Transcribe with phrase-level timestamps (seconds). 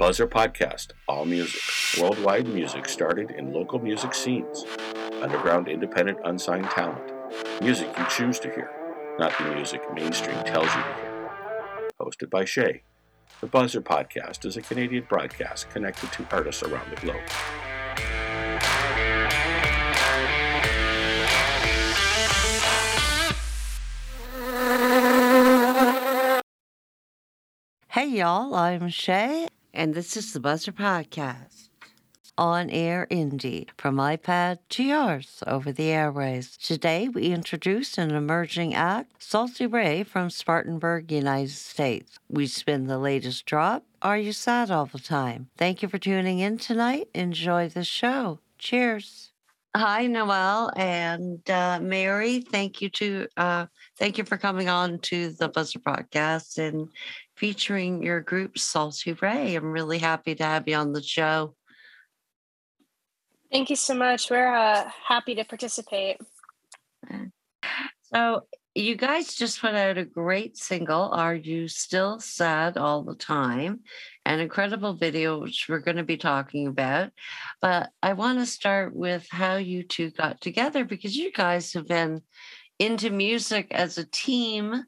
[0.00, 1.60] Buzzr Podcast, all music,
[2.00, 4.64] worldwide music started in local music scenes,
[5.20, 7.12] underground independent unsigned talent,
[7.60, 8.70] music you choose to hear,
[9.18, 11.30] not the music mainstream tells you to hear.
[12.00, 12.80] Hosted by Shay,
[13.42, 17.20] the Buzzr Podcast is a Canadian broadcast connected to artists around the globe.
[27.88, 31.68] Hey, y'all, I'm Shay, and this is the Buzzr Podcast.
[32.38, 36.56] On air indie, from iPad to yours over the airways.
[36.56, 42.18] Today, we introduce an emerging act, Salti Ray from Spartanburg, United States.
[42.28, 43.84] We spin the latest drop.
[44.00, 45.48] Are you sad all the time?
[45.58, 47.08] Thank you for tuning in tonight.
[47.14, 48.40] Enjoy the show.
[48.58, 49.29] Cheers.
[49.76, 52.40] Hi, Noel and uh, Mary.
[52.40, 53.66] Thank you to uh,
[53.98, 56.88] thank you for coming on to the Buzzr Podcast and
[57.36, 59.54] featuring your group Salti Ray.
[59.54, 61.54] I'm really happy to have you on the show.
[63.52, 64.28] Thank you so much.
[64.28, 66.16] We're uh, happy to participate.
[68.12, 73.14] So, you guys just put out a great single, Are You Still Sad All the
[73.14, 73.80] Time?
[74.26, 77.10] An incredible video, which we're going to be talking about.
[77.60, 81.88] But I want to start with how you two got together because you guys have
[81.88, 82.22] been
[82.78, 84.84] into music as a team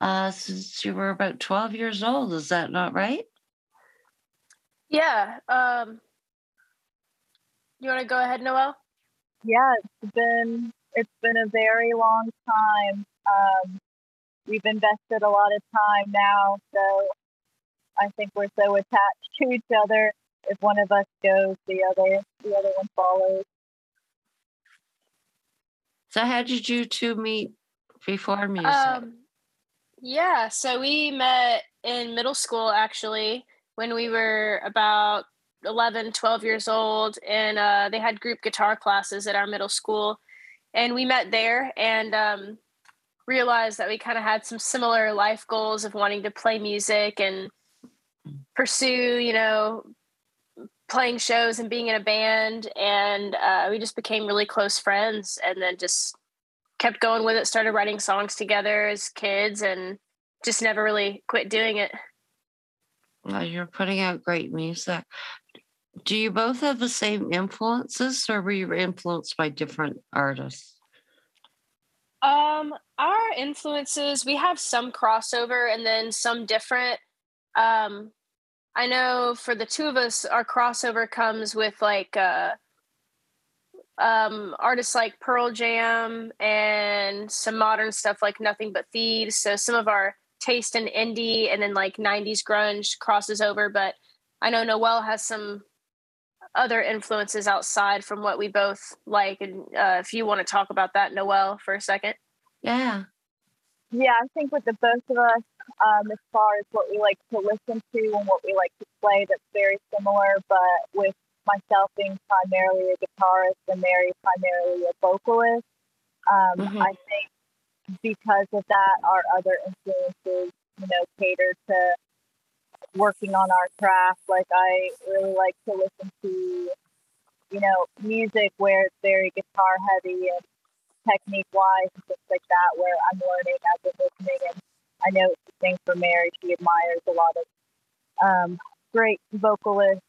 [0.00, 2.32] uh, since you were about 12 years old.
[2.32, 3.24] Is that not right?
[4.88, 5.38] Yeah.
[5.48, 6.00] Um,
[7.80, 8.76] you want to go ahead, Noel?
[9.44, 9.72] Yeah,
[10.02, 13.06] it's been it's been a very long time.
[13.26, 13.80] Um,
[14.46, 17.08] we've invested a lot of time now, so
[18.00, 20.12] I think we're so attached to each other.
[20.48, 23.44] If one of us goes, the other the other one follows.
[26.08, 27.52] So, how did you two meet
[28.06, 28.72] before music?
[28.72, 29.18] Um,
[30.00, 33.44] yeah, so we met in middle school actually
[33.76, 35.24] when we were about
[35.64, 40.18] 11, 12 years old, and uh, they had group guitar classes at our middle school.
[40.72, 42.58] And we met there and um,
[43.26, 47.20] realized that we kind of had some similar life goals of wanting to play music
[47.20, 47.50] and
[48.60, 49.82] pursue, you know,
[50.86, 52.70] playing shows and being in a band.
[52.76, 56.14] And uh, we just became really close friends and then just
[56.78, 59.96] kept going with it, started writing songs together as kids, and
[60.44, 61.90] just never really quit doing it.
[63.24, 65.04] Well, you're putting out great music.
[66.04, 70.76] Do you both have the same influences, or were you influenced by different artists?
[72.20, 77.00] Um, our influences, we have some crossover and then some different.
[77.56, 78.12] Um,
[78.74, 82.50] I know for the two of us, our crossover comes with like uh,
[84.00, 89.36] um, artists like Pearl Jam and some modern stuff like Nothing But Thieves.
[89.36, 93.68] So some of our taste in indie and then like 90s grunge crosses over.
[93.68, 93.94] But
[94.40, 95.62] I know Noel has some
[96.54, 99.40] other influences outside from what we both like.
[99.40, 102.14] And uh, if you want to talk about that, Noel, for a second.
[102.62, 103.04] Yeah.
[103.92, 105.42] Yeah, I think with the both of us,
[105.84, 108.86] um, as far as what we like to listen to and what we like to
[109.00, 110.38] play, that's very similar.
[110.48, 111.14] But with
[111.46, 115.64] myself being primarily a guitarist and Mary primarily a vocalist,
[116.30, 116.82] um, mm-hmm.
[116.82, 121.94] I think because of that, our other influences, you know, cater to
[122.96, 124.20] working on our craft.
[124.28, 126.28] Like I really like to listen to,
[127.50, 130.44] you know, music where it's very guitar heavy and
[131.08, 134.40] technique wise and things like that, where I'm learning as I'm listening.
[134.50, 134.60] And
[135.06, 136.30] I know it's the same for Mary.
[136.42, 138.58] She admires a lot of um,
[138.92, 140.02] great vocalists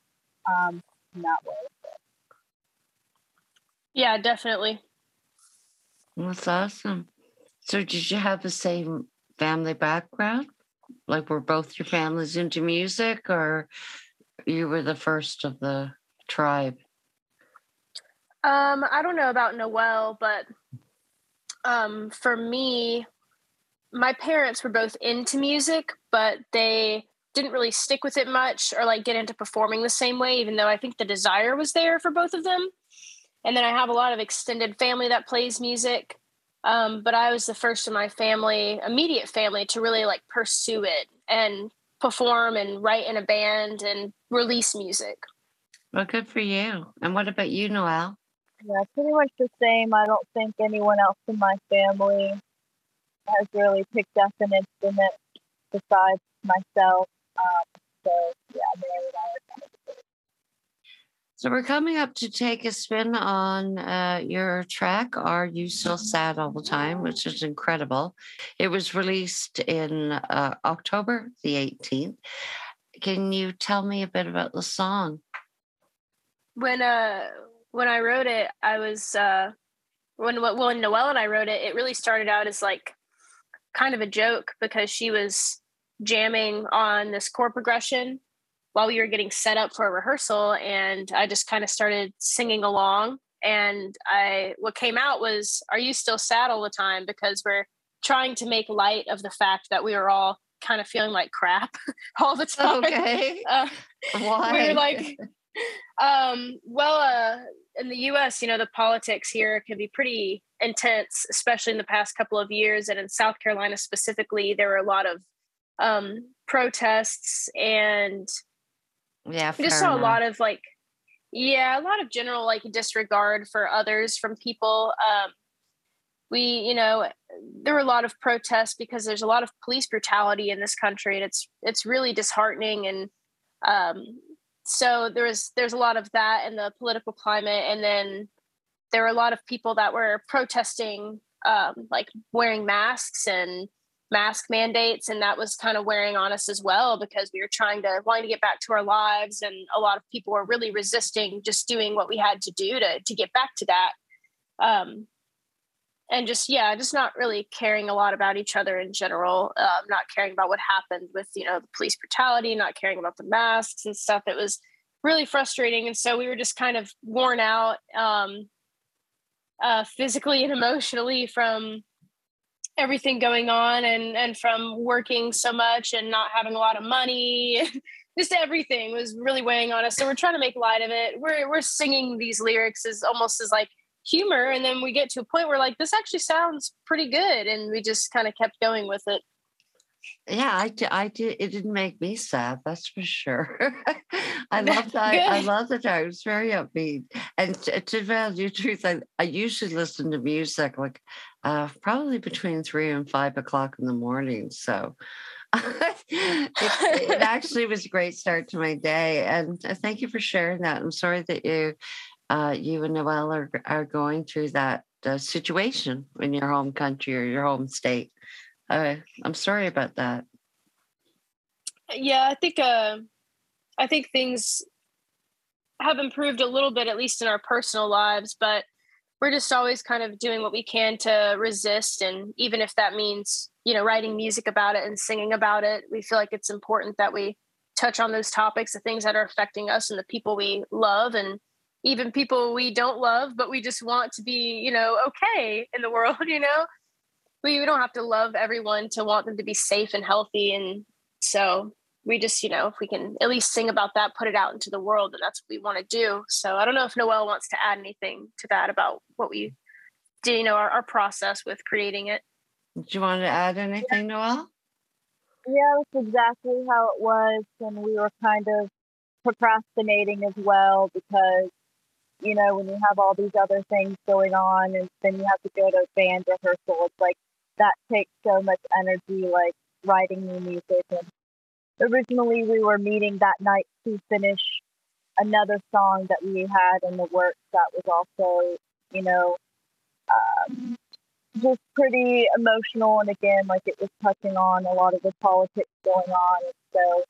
[0.50, 0.82] um,
[1.16, 1.56] in that way.
[3.94, 4.80] Yeah, definitely.
[6.16, 7.08] That's awesome.
[7.62, 9.08] So, did you have the same
[9.38, 10.48] family background?
[11.08, 13.68] Like, were both your families into music, or
[14.46, 15.92] you were the first of the
[16.28, 16.78] tribe?
[18.44, 20.46] Um, I don't know about Noel, but
[21.64, 23.06] um, for me,
[23.94, 28.86] my parents were both into music, but they didn't really stick with it much or
[28.86, 32.00] like get into performing the same way, even though I think the desire was there
[32.00, 32.70] for both of them.
[33.44, 36.18] And then I have a lot of extended family that plays music.
[36.64, 40.84] Um, but I was the first in my family, immediate family, to really like pursue
[40.84, 45.18] it and perform and write in a band and release music.
[45.92, 46.86] Well, good for you.
[47.02, 48.16] And what about you, Noel?
[48.64, 49.94] Yeah, pretty much the same.
[49.94, 52.34] I don't think anyone else in my family
[53.38, 55.14] has really picked up an instrument
[55.72, 57.08] besides myself.
[57.38, 58.12] Um, so
[58.54, 59.62] yeah, Mary and are
[61.42, 65.98] so we're coming up to take a spin on uh, your track, Are You Still
[65.98, 68.16] Sad All the Time, which is incredible.
[68.60, 72.18] It was released in uh, October the 18th.
[73.02, 75.20] can you tell me a bit about the song?
[76.54, 77.22] When uh
[77.72, 79.54] when I wrote it, I was uh
[80.18, 82.94] when when Noelle and I wrote it, it really started out as like
[83.74, 85.62] kind of a joke because she was
[86.04, 88.20] jamming on this chord progression
[88.74, 92.14] while we were getting set up for a rehearsal and I just kind of started
[92.18, 97.06] singing along and I what came out was are you still sad all the time
[97.06, 97.66] because we're
[98.04, 101.32] trying to make light of the fact that we were all kind of feeling like
[101.32, 101.76] crap
[102.22, 102.84] all the time.
[102.84, 103.44] Okay.
[103.50, 103.68] Uh,
[104.20, 104.54] Why?
[104.54, 105.18] We were like
[106.02, 107.38] um well uh
[107.82, 111.84] in the US, you know, the politics here can be pretty intense, especially in the
[111.84, 115.18] past couple of years and in South Carolina specifically there were a lot of
[115.80, 118.30] um protests and
[119.30, 120.00] yeah, we just saw enough.
[120.00, 120.62] a lot of like,
[121.32, 124.94] yeah, a lot of general like disregard for others from people.
[125.10, 125.32] Um,
[126.30, 127.10] we, you know,
[127.64, 130.76] there were a lot of protests because there's a lot of police brutality in this
[130.76, 132.88] country, and it's it's really disheartening.
[132.88, 133.10] And
[133.68, 134.20] um,
[134.66, 138.30] so there was there's a lot of that in the political climate, and then
[138.92, 143.70] there were a lot of people that were protesting, um, like wearing masks and
[144.12, 145.08] mask mandates.
[145.08, 148.02] And that was kind of wearing on us as well because we were trying to
[148.06, 149.42] wanting to get back to our lives.
[149.42, 152.80] And a lot of people were really resisting just doing what we had to do
[152.80, 153.92] to to get back to that.
[154.60, 155.08] Um,
[156.12, 159.86] and just yeah just not really caring a lot about each other in general um,
[159.90, 163.24] not caring about what happened with you know the police brutality not caring about the
[163.24, 164.24] masks and stuff.
[164.28, 164.60] It was
[165.04, 168.50] really frustrating and so we were just kind of worn out um,
[169.64, 171.82] uh, physically and emotionally from
[172.78, 176.84] everything going on and and from working so much and not having a lot of
[176.84, 177.68] money.
[178.20, 181.16] Just everything was really weighing on us so we're trying to make light of it.
[181.18, 183.70] We're we're singing these lyrics as almost as like
[184.06, 187.48] humor and then we get to a point where like this actually sounds pretty good
[187.48, 189.22] and we just kind of kept going with it
[190.28, 190.88] yeah, I did.
[190.92, 191.38] I did.
[191.40, 192.60] It didn't make me sad.
[192.66, 193.74] That's for sure.
[194.52, 195.14] I love that.
[195.14, 195.86] I love that.
[195.86, 197.04] I was very upbeat.
[197.38, 201.02] And to, to tell you the truth, I, I usually listen to music like
[201.44, 204.52] uh, probably between three and five o'clock in the morning.
[204.52, 204.96] So
[205.56, 209.26] it, it, actually was a great start to my day.
[209.26, 210.82] And uh, thank you for sharing that.
[210.82, 211.74] I'm sorry that you,
[212.32, 217.18] uh, you and Noelle are, are going through that uh, situation in your home country
[217.18, 218.14] or your home state.
[218.70, 220.24] Uh, I'm sorry about that.
[221.94, 223.00] Yeah, I think uh,
[223.78, 224.62] I think things
[225.82, 228.38] have improved a little bit, at least in our personal lives.
[228.40, 228.64] But
[229.20, 232.96] we're just always kind of doing what we can to resist, and even if that
[232.96, 236.50] means you know writing music about it and singing about it, we feel like it's
[236.50, 237.36] important that we
[237.76, 241.14] touch on those topics, the things that are affecting us and the people we love,
[241.14, 241.42] and
[241.84, 245.82] even people we don't love, but we just want to be you know okay in
[245.82, 246.66] the world, you know
[247.44, 250.54] we, we don't have to love everyone to want them to be safe and healthy.
[250.54, 250.86] And
[251.20, 251.74] so
[252.06, 254.54] we just, you know, if we can at least sing about that, put it out
[254.54, 256.24] into the world, and that's what we want to do.
[256.30, 259.54] So I don't know if Noelle wants to add anything to that about what we
[260.24, 262.22] do, you know, our, our process with creating it.
[262.76, 264.50] Do you want to add anything, Noelle?
[265.48, 267.44] Yeah, that's exactly how it was.
[267.60, 268.70] And we were kind of
[269.24, 271.50] procrastinating as well because,
[272.22, 275.42] you know, when you have all these other things going on and then you have
[275.42, 277.16] to go to band rehearsal, it's like
[277.58, 280.86] that takes so much energy, like writing new music.
[280.92, 281.08] And
[281.80, 284.40] originally, we were meeting that night to finish
[285.18, 288.58] another song that we had in the works that was also,
[288.94, 289.36] you know,
[290.10, 290.76] um,
[291.40, 293.00] just pretty emotional.
[293.00, 296.40] And again, like it was touching on a lot of the politics going on.
[296.44, 297.04] And so,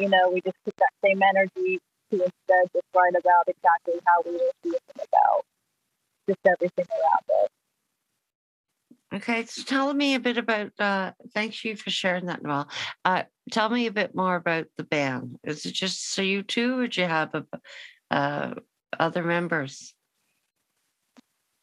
[0.00, 4.22] you know, we just took that same energy to instead just write about exactly how
[4.24, 5.44] we were feeling about
[6.28, 7.50] just everything around it.
[9.14, 10.70] Okay, so tell me a bit about.
[10.78, 12.68] Uh, thank you for sharing that, Noel.
[13.04, 15.38] Uh, tell me a bit more about the band.
[15.44, 17.44] Is it just so you two, or do you have a,
[18.10, 18.54] uh,
[18.98, 19.94] other members?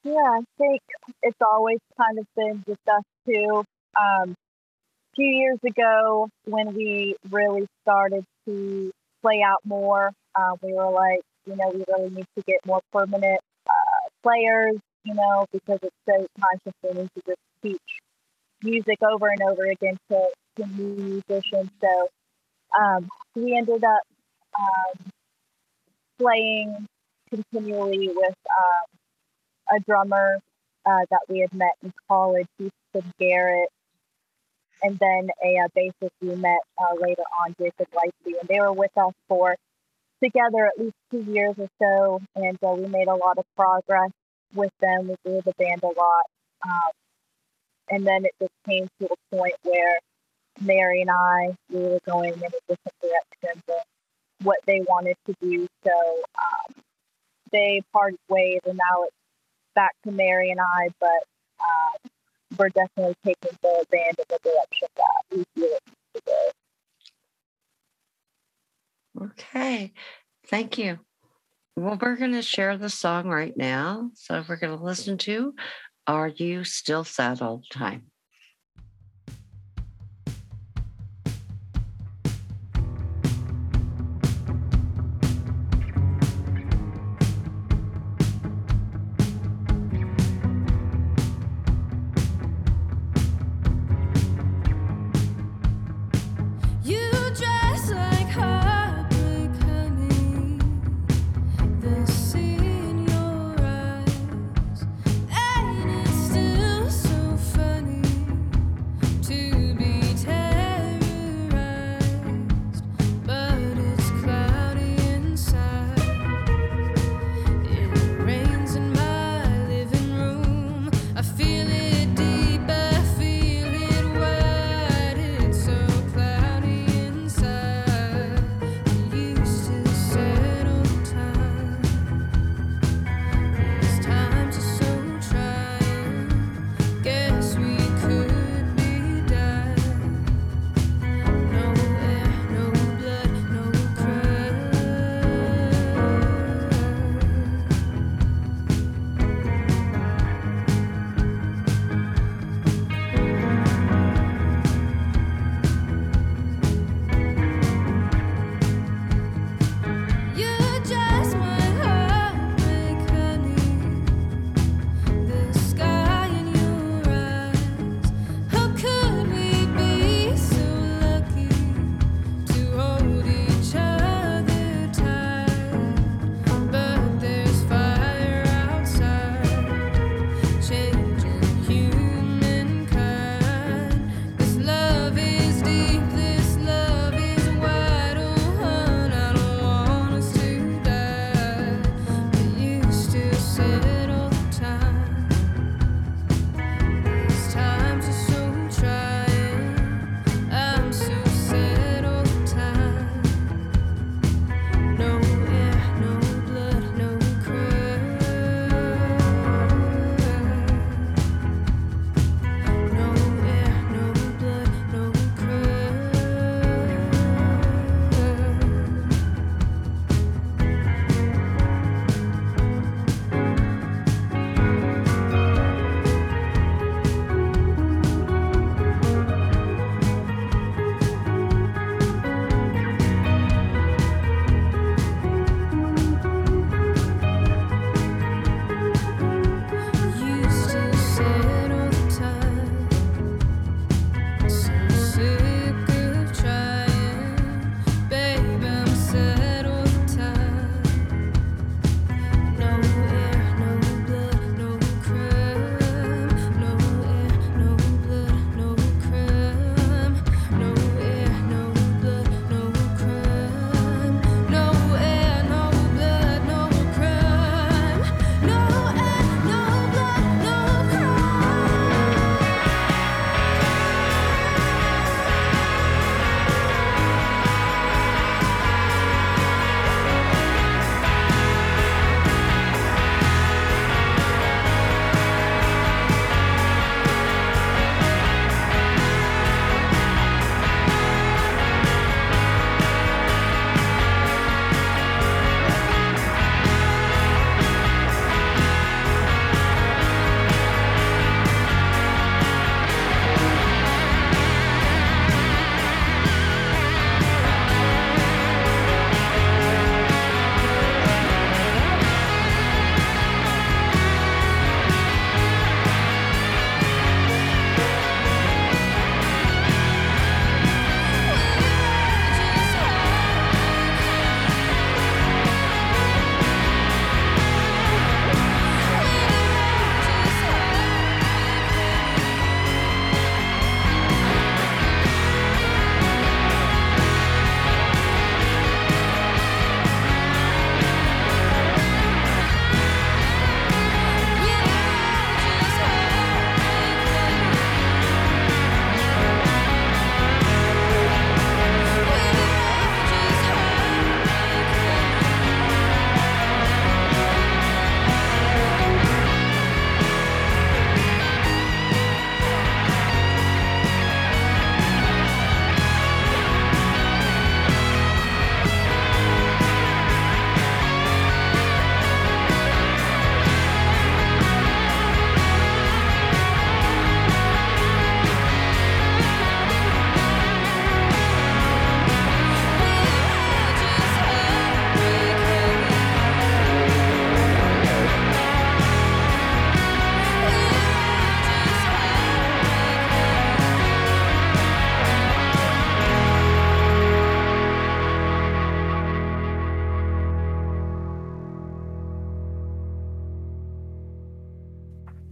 [0.04, 0.82] Yeah, I think
[1.22, 3.64] it's always kind of been just us two.
[4.00, 10.74] Um, a few years ago, when we really started to play out more, uh, we
[10.74, 15.46] were like, you know, we really need to get more permanent uh, players you know,
[15.54, 18.02] because it's so time consuming to just teach
[18.64, 20.28] music over and over again to,
[20.58, 21.70] to new musicians.
[21.80, 22.08] So
[22.78, 24.02] um, we ended up
[24.60, 25.12] um,
[26.20, 26.88] playing
[27.30, 30.40] continually with um, a drummer
[30.86, 33.70] uh, that we had met in college, Houston Garrett,
[34.82, 38.74] and then a, a bassist we met uh, later on, Jacob Lightsey, and they were
[38.74, 39.56] with us for
[40.24, 44.12] together at least two years or so, and uh, we made a lot of progress
[44.54, 45.08] with them.
[45.08, 46.26] We grew the band a lot.
[46.64, 46.92] Um,
[47.90, 50.00] and then it just came to a point where
[50.62, 53.78] Mary and I, we were going in a different direction than
[54.44, 55.68] what they wanted to do.
[55.84, 56.76] So um,
[57.52, 59.16] they parted ways, and now it's
[59.76, 60.90] back to Mary and I.
[61.00, 61.24] But
[61.60, 62.12] um,
[62.58, 66.52] we're definitely taking the band in the direction that we feel it needs to go.
[69.22, 69.94] Okay,
[70.48, 71.00] thank you.
[71.78, 74.12] Well, we're going to share the song right now.
[74.16, 75.54] So we're going to listen to
[76.08, 78.12] Are You Still Sad All the Time?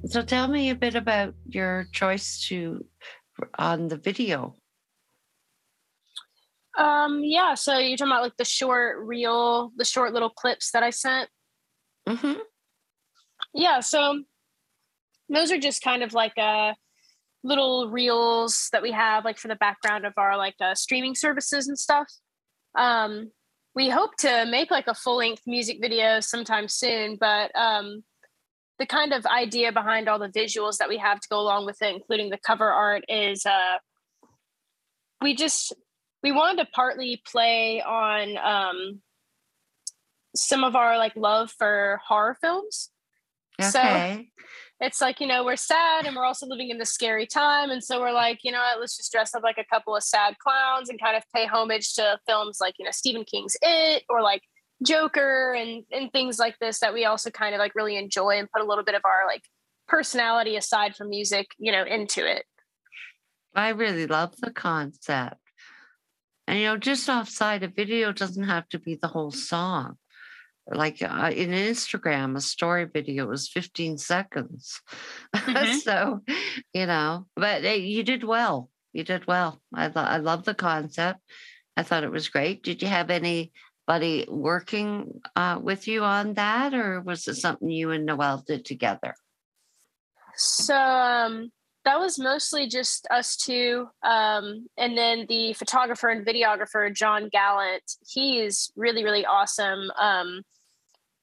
[0.05, 2.85] So tell me a bit about your choice to
[3.57, 4.55] on the video.
[6.77, 10.83] Um, yeah, so you're talking about like the short reel, the short little clips that
[10.83, 11.29] I sent.
[12.07, 12.39] Mm-hmm.
[13.53, 14.23] Yeah, so
[15.29, 16.73] those are just kind of like uh
[17.43, 21.67] little reels that we have like for the background of our like uh, streaming services
[21.67, 22.07] and stuff.
[22.77, 23.31] Um,
[23.75, 28.03] we hope to make like a full length music video sometime soon, but um,
[28.83, 31.81] the kind of idea behind all the visuals that we have to go along with
[31.81, 33.77] it, including the cover art, is uh,
[35.21, 35.73] we just
[36.21, 39.01] we wanted to partly play on um,
[40.35, 42.89] some of our like love for horror films.
[43.61, 43.69] Okay.
[43.69, 44.23] So
[44.81, 47.81] it's like you know we're sad and we're also living in this scary time and
[47.81, 50.35] so we're like you know what, let's just dress up like a couple of sad
[50.39, 54.21] clowns and kind of pay homage to films like you know stephen king's it or
[54.21, 54.41] like
[54.81, 58.49] joker and and things like this that we also kind of like really enjoy and
[58.51, 59.43] put a little bit of our like
[59.87, 62.45] personality aside from music you know into it
[63.55, 65.35] i really love the concept
[66.47, 69.97] and you know just offside a video doesn't have to be the whole song
[70.67, 74.81] like uh, in Instagram, a story video was 15 seconds.
[75.33, 75.77] Mm-hmm.
[75.79, 76.21] so,
[76.73, 78.69] you know, but hey, you did well.
[78.93, 79.61] You did well.
[79.73, 81.19] I, I love the concept.
[81.75, 82.63] I thought it was great.
[82.63, 83.09] Did you have
[83.87, 88.65] anybody working uh, with you on that, or was it something you and Noel did
[88.65, 89.15] together?
[90.35, 91.51] So, um,
[91.85, 93.87] that was mostly just us two.
[94.03, 99.91] Um, and then the photographer and videographer, John Gallant, he is really, really awesome.
[99.99, 100.43] Um,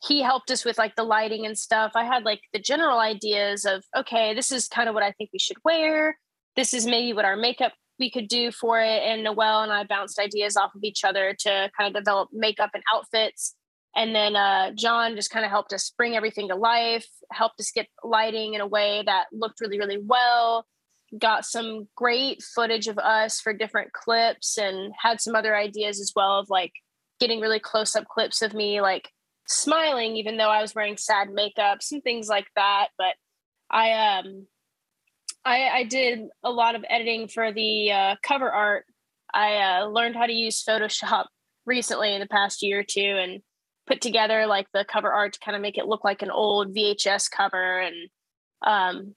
[0.03, 1.93] he helped us with like the lighting and stuff.
[1.95, 5.31] I had like the general ideas of, okay, this is kind of what I think
[5.33, 6.19] we should wear.
[6.57, 9.03] This is maybe what our makeup we could do for it.
[9.03, 12.71] And Noel and I bounced ideas off of each other to kind of develop makeup
[12.75, 13.55] and outfits.
[13.95, 17.71] And then uh, John just kind of helped us bring everything to life, helped us
[17.73, 20.65] get lighting in a way that looked really, really well.
[21.19, 26.13] Got some great footage of us for different clips and had some other ideas as
[26.15, 26.73] well of like
[27.19, 29.11] getting really close up clips of me, like
[29.47, 32.89] smiling even though I was wearing sad makeup, some things like that.
[32.97, 33.15] But
[33.71, 34.47] I um
[35.45, 38.85] I, I did a lot of editing for the uh, cover art.
[39.33, 41.27] I uh, learned how to use Photoshop
[41.67, 43.41] recently in the past year or two and
[43.87, 46.75] put together like the cover art to kind of make it look like an old
[46.75, 47.95] VHS cover and
[48.65, 49.15] um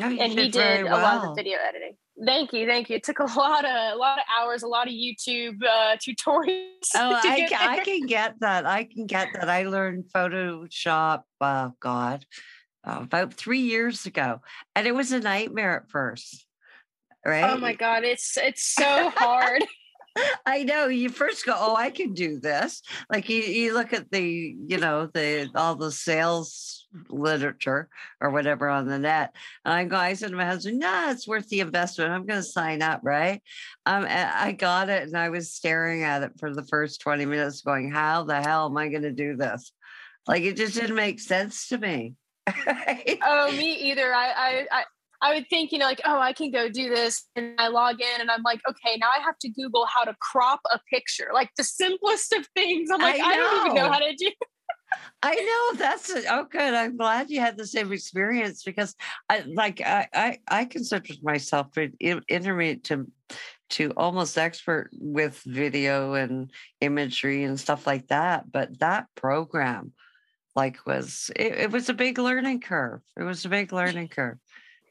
[0.00, 0.98] oh, and he did well.
[0.98, 1.96] a lot of the video editing.
[2.24, 2.96] Thank you, thank you.
[2.96, 6.68] It took a lot of a lot of hours, a lot of YouTube uh, tutorials.
[6.94, 8.66] Oh, I, I can get that.
[8.66, 9.48] I can get that.
[9.48, 11.22] I learned Photoshop.
[11.40, 12.24] Oh God,
[12.84, 14.40] uh, about three years ago,
[14.74, 16.46] and it was a nightmare at first.
[17.24, 17.44] Right?
[17.44, 19.62] Oh my God, it's it's so hard.
[20.46, 22.82] I know you first go, oh, I can do this.
[23.10, 27.88] Like you, you look at the, you know, the all the sales literature
[28.20, 29.34] or whatever on the net.
[29.64, 32.10] And I go, I said to my husband, nah, it's worth the investment.
[32.10, 33.42] I'm going to sign up, right?
[33.86, 37.62] Um, I got it and I was staring at it for the first 20 minutes,
[37.62, 39.72] going, how the hell am I going to do this?
[40.26, 42.14] Like it just didn't make sense to me.
[43.24, 44.12] oh, me either.
[44.14, 44.84] I, I,
[45.22, 47.28] I would think, you know, like, oh, I can go do this.
[47.36, 50.14] And I log in and I'm like, okay, now I have to Google how to
[50.20, 51.28] crop a picture.
[51.32, 52.90] Like the simplest of things.
[52.92, 54.30] I'm like, I, I don't even know how to do.
[55.22, 56.74] I know that's a, oh good.
[56.74, 58.94] I'm glad you had the same experience because
[59.30, 61.68] I like I I, I consider myself
[62.28, 63.10] intermediate to
[63.70, 66.50] to almost expert with video and
[66.82, 68.52] imagery and stuff like that.
[68.52, 69.92] But that program
[70.54, 73.00] like was it, it was a big learning curve.
[73.16, 74.38] It was a big learning curve.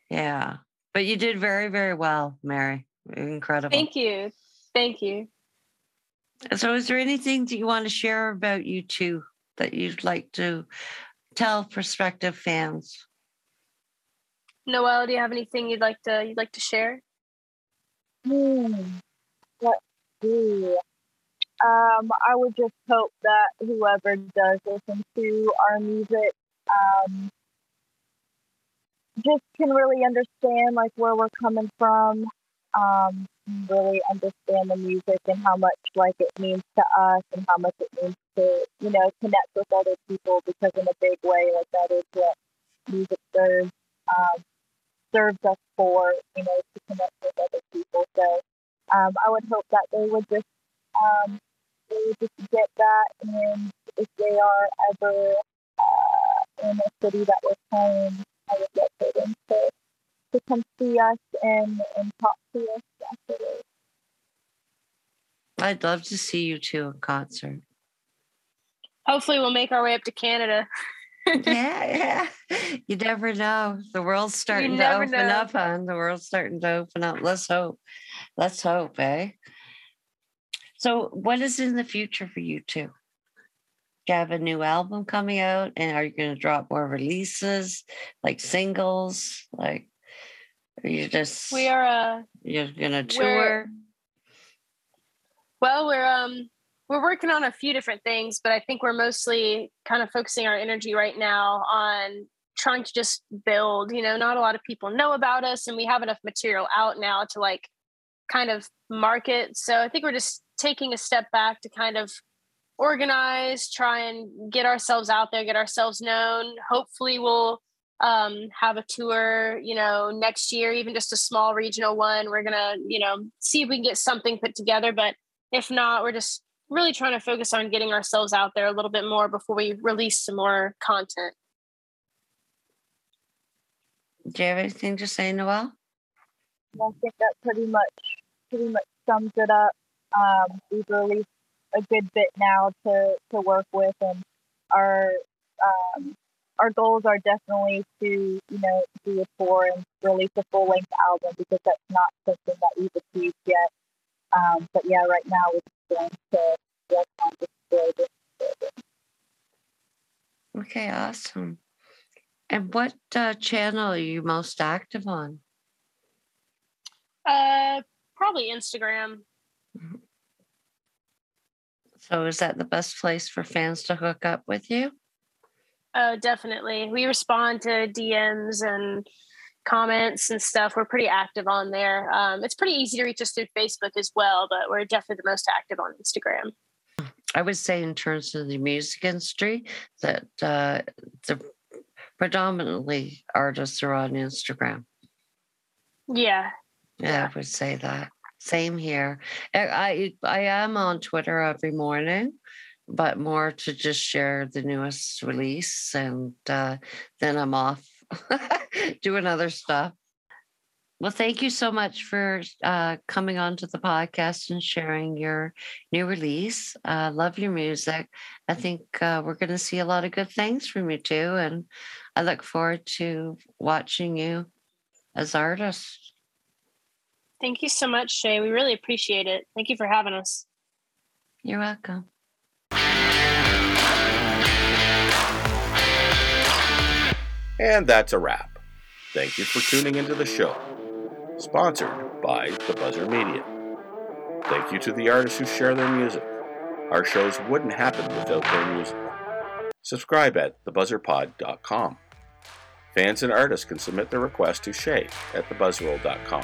[0.10, 0.58] Yeah.
[0.93, 2.86] But you did very, very well, Mary.
[3.15, 3.76] Incredible.
[3.76, 4.32] Thank you.
[4.74, 5.28] Thank you.
[6.56, 9.24] So, is there anything that you want to share about you two
[9.58, 10.65] that you'd like to
[11.36, 13.06] tell prospective fans?
[14.65, 17.00] Noel, do you have anything you'd like to you'd like to share?
[18.26, 18.74] Hmm.
[19.62, 19.80] Let's
[20.21, 20.76] see.
[21.63, 26.32] Um, I would just hope that whoever does listen to our music
[26.69, 27.30] um,
[29.24, 32.26] just can really understand like where we're coming from,
[32.74, 33.26] um,
[33.69, 37.76] really understand the music and how much like it means to us and how much
[37.80, 41.67] it means to you know connect with other people because in a big way like
[41.74, 42.36] that is what
[42.89, 43.71] music serves
[44.17, 44.43] um,
[45.13, 48.06] serves us for you know to connect with other people.
[48.15, 48.39] So
[48.95, 50.45] um, I would hope that they would just
[51.02, 51.39] um,
[51.91, 55.34] they would just get that and if they are ever
[55.80, 59.69] uh, in a city that we're playing I would get them to,
[60.34, 63.62] to come see us and, and talk to us afterwards.
[65.60, 67.60] I'd love to see you two in concert.
[69.08, 70.67] Hopefully, we'll make our way up to Canada.
[71.27, 72.77] yeah, yeah.
[72.88, 73.80] You never know.
[73.93, 75.27] The world's starting to open know.
[75.27, 75.86] up, hon.
[75.86, 77.17] The world's starting to open up.
[77.21, 77.80] Let's hope.
[78.38, 79.32] Let's hope, eh?
[80.82, 82.88] So, what is in the future for you two?
[82.88, 85.74] Do you have a new album coming out?
[85.78, 87.84] And are you going to drop more releases,
[88.24, 89.48] like singles?
[89.54, 89.88] Like,
[90.84, 91.52] are you just.
[91.52, 91.84] We are.
[91.84, 93.67] Uh, you're going to tour?
[95.62, 96.50] Well, we're um
[96.89, 100.48] we're working on a few different things, but I think we're mostly kind of focusing
[100.48, 102.26] our energy right now on
[102.58, 103.94] trying to just build.
[103.94, 106.67] You know, not a lot of people know about us, and we have enough material
[106.76, 107.67] out now to like
[108.32, 109.56] kind of market.
[109.56, 112.12] So I think we're just taking a step back to kind of
[112.78, 116.56] organize, try and get ourselves out there, get ourselves known.
[116.69, 117.62] Hopefully, we'll
[118.00, 122.30] um, have a tour, you know, next year, even just a small regional one.
[122.30, 124.91] We're gonna, you know, see if we can get something put together.
[124.91, 125.15] But
[125.52, 128.91] if not, we're just really trying to focus on getting ourselves out there a little
[128.91, 131.36] bit more before we release some more content.
[134.32, 135.74] Do you have anything to say, Noelle?
[136.76, 137.82] I think that pretty much
[138.50, 139.71] pretty much sums it up.
[140.17, 141.28] Um, we've released
[141.76, 144.21] a good bit now to, to work with, and
[144.71, 145.12] our
[145.63, 146.15] um,
[146.60, 150.91] our goals are definitely to you know do a tour and release a full length
[151.08, 153.69] album because that's not something that we've achieved yet.
[154.36, 156.56] Um, but yeah, right now we're going to
[156.89, 157.50] work on this
[160.58, 161.58] Okay, awesome.
[162.50, 165.39] And what uh, channel are you most active on?
[167.26, 167.82] Uh,
[168.15, 169.21] probably Instagram.
[171.99, 174.91] So, is that the best place for fans to hook up with you?
[175.93, 176.89] Oh, definitely.
[176.89, 179.05] We respond to DMs and
[179.65, 180.75] comments and stuff.
[180.75, 182.12] We're pretty active on there.
[182.12, 185.29] Um, it's pretty easy to reach us through Facebook as well, but we're definitely the
[185.29, 186.51] most active on Instagram.
[187.34, 189.65] I would say, in terms of the music industry,
[190.01, 190.81] that uh,
[191.27, 191.39] the
[192.17, 194.86] predominantly artists are on Instagram.
[196.13, 196.49] Yeah.
[196.99, 198.10] Yeah, I would say that.
[198.43, 199.19] Same here.
[199.54, 202.34] I I am on Twitter every morning,
[202.88, 206.77] but more to just share the newest release, and uh,
[207.19, 207.88] then I'm off
[209.04, 209.93] doing other stuff.
[210.99, 215.54] Well, thank you so much for uh, coming on to the podcast and sharing your
[215.91, 216.75] new release.
[216.84, 218.10] Uh, love your music.
[218.47, 221.36] I think uh, we're going to see a lot of good things from you too,
[221.38, 221.65] and
[222.15, 224.47] I look forward to watching you
[225.15, 226.15] as artists.
[227.41, 228.39] Thank you so much, Shay.
[228.39, 229.47] We really appreciate it.
[229.56, 230.45] Thank you for having us.
[231.43, 232.06] You're welcome.
[237.60, 238.60] And that's a wrap.
[239.13, 240.56] Thank you for tuning into the show.
[241.38, 243.43] Sponsored by The Buzzr Media.
[244.45, 246.23] Thank you to the artists who share their music.
[246.91, 248.95] Our shows wouldn't happen without their music.
[249.82, 251.97] Subscribe at thebuzzrpod.com.
[252.95, 256.43] Fans and artists can submit their requests to Shay at thebuzzroll.com.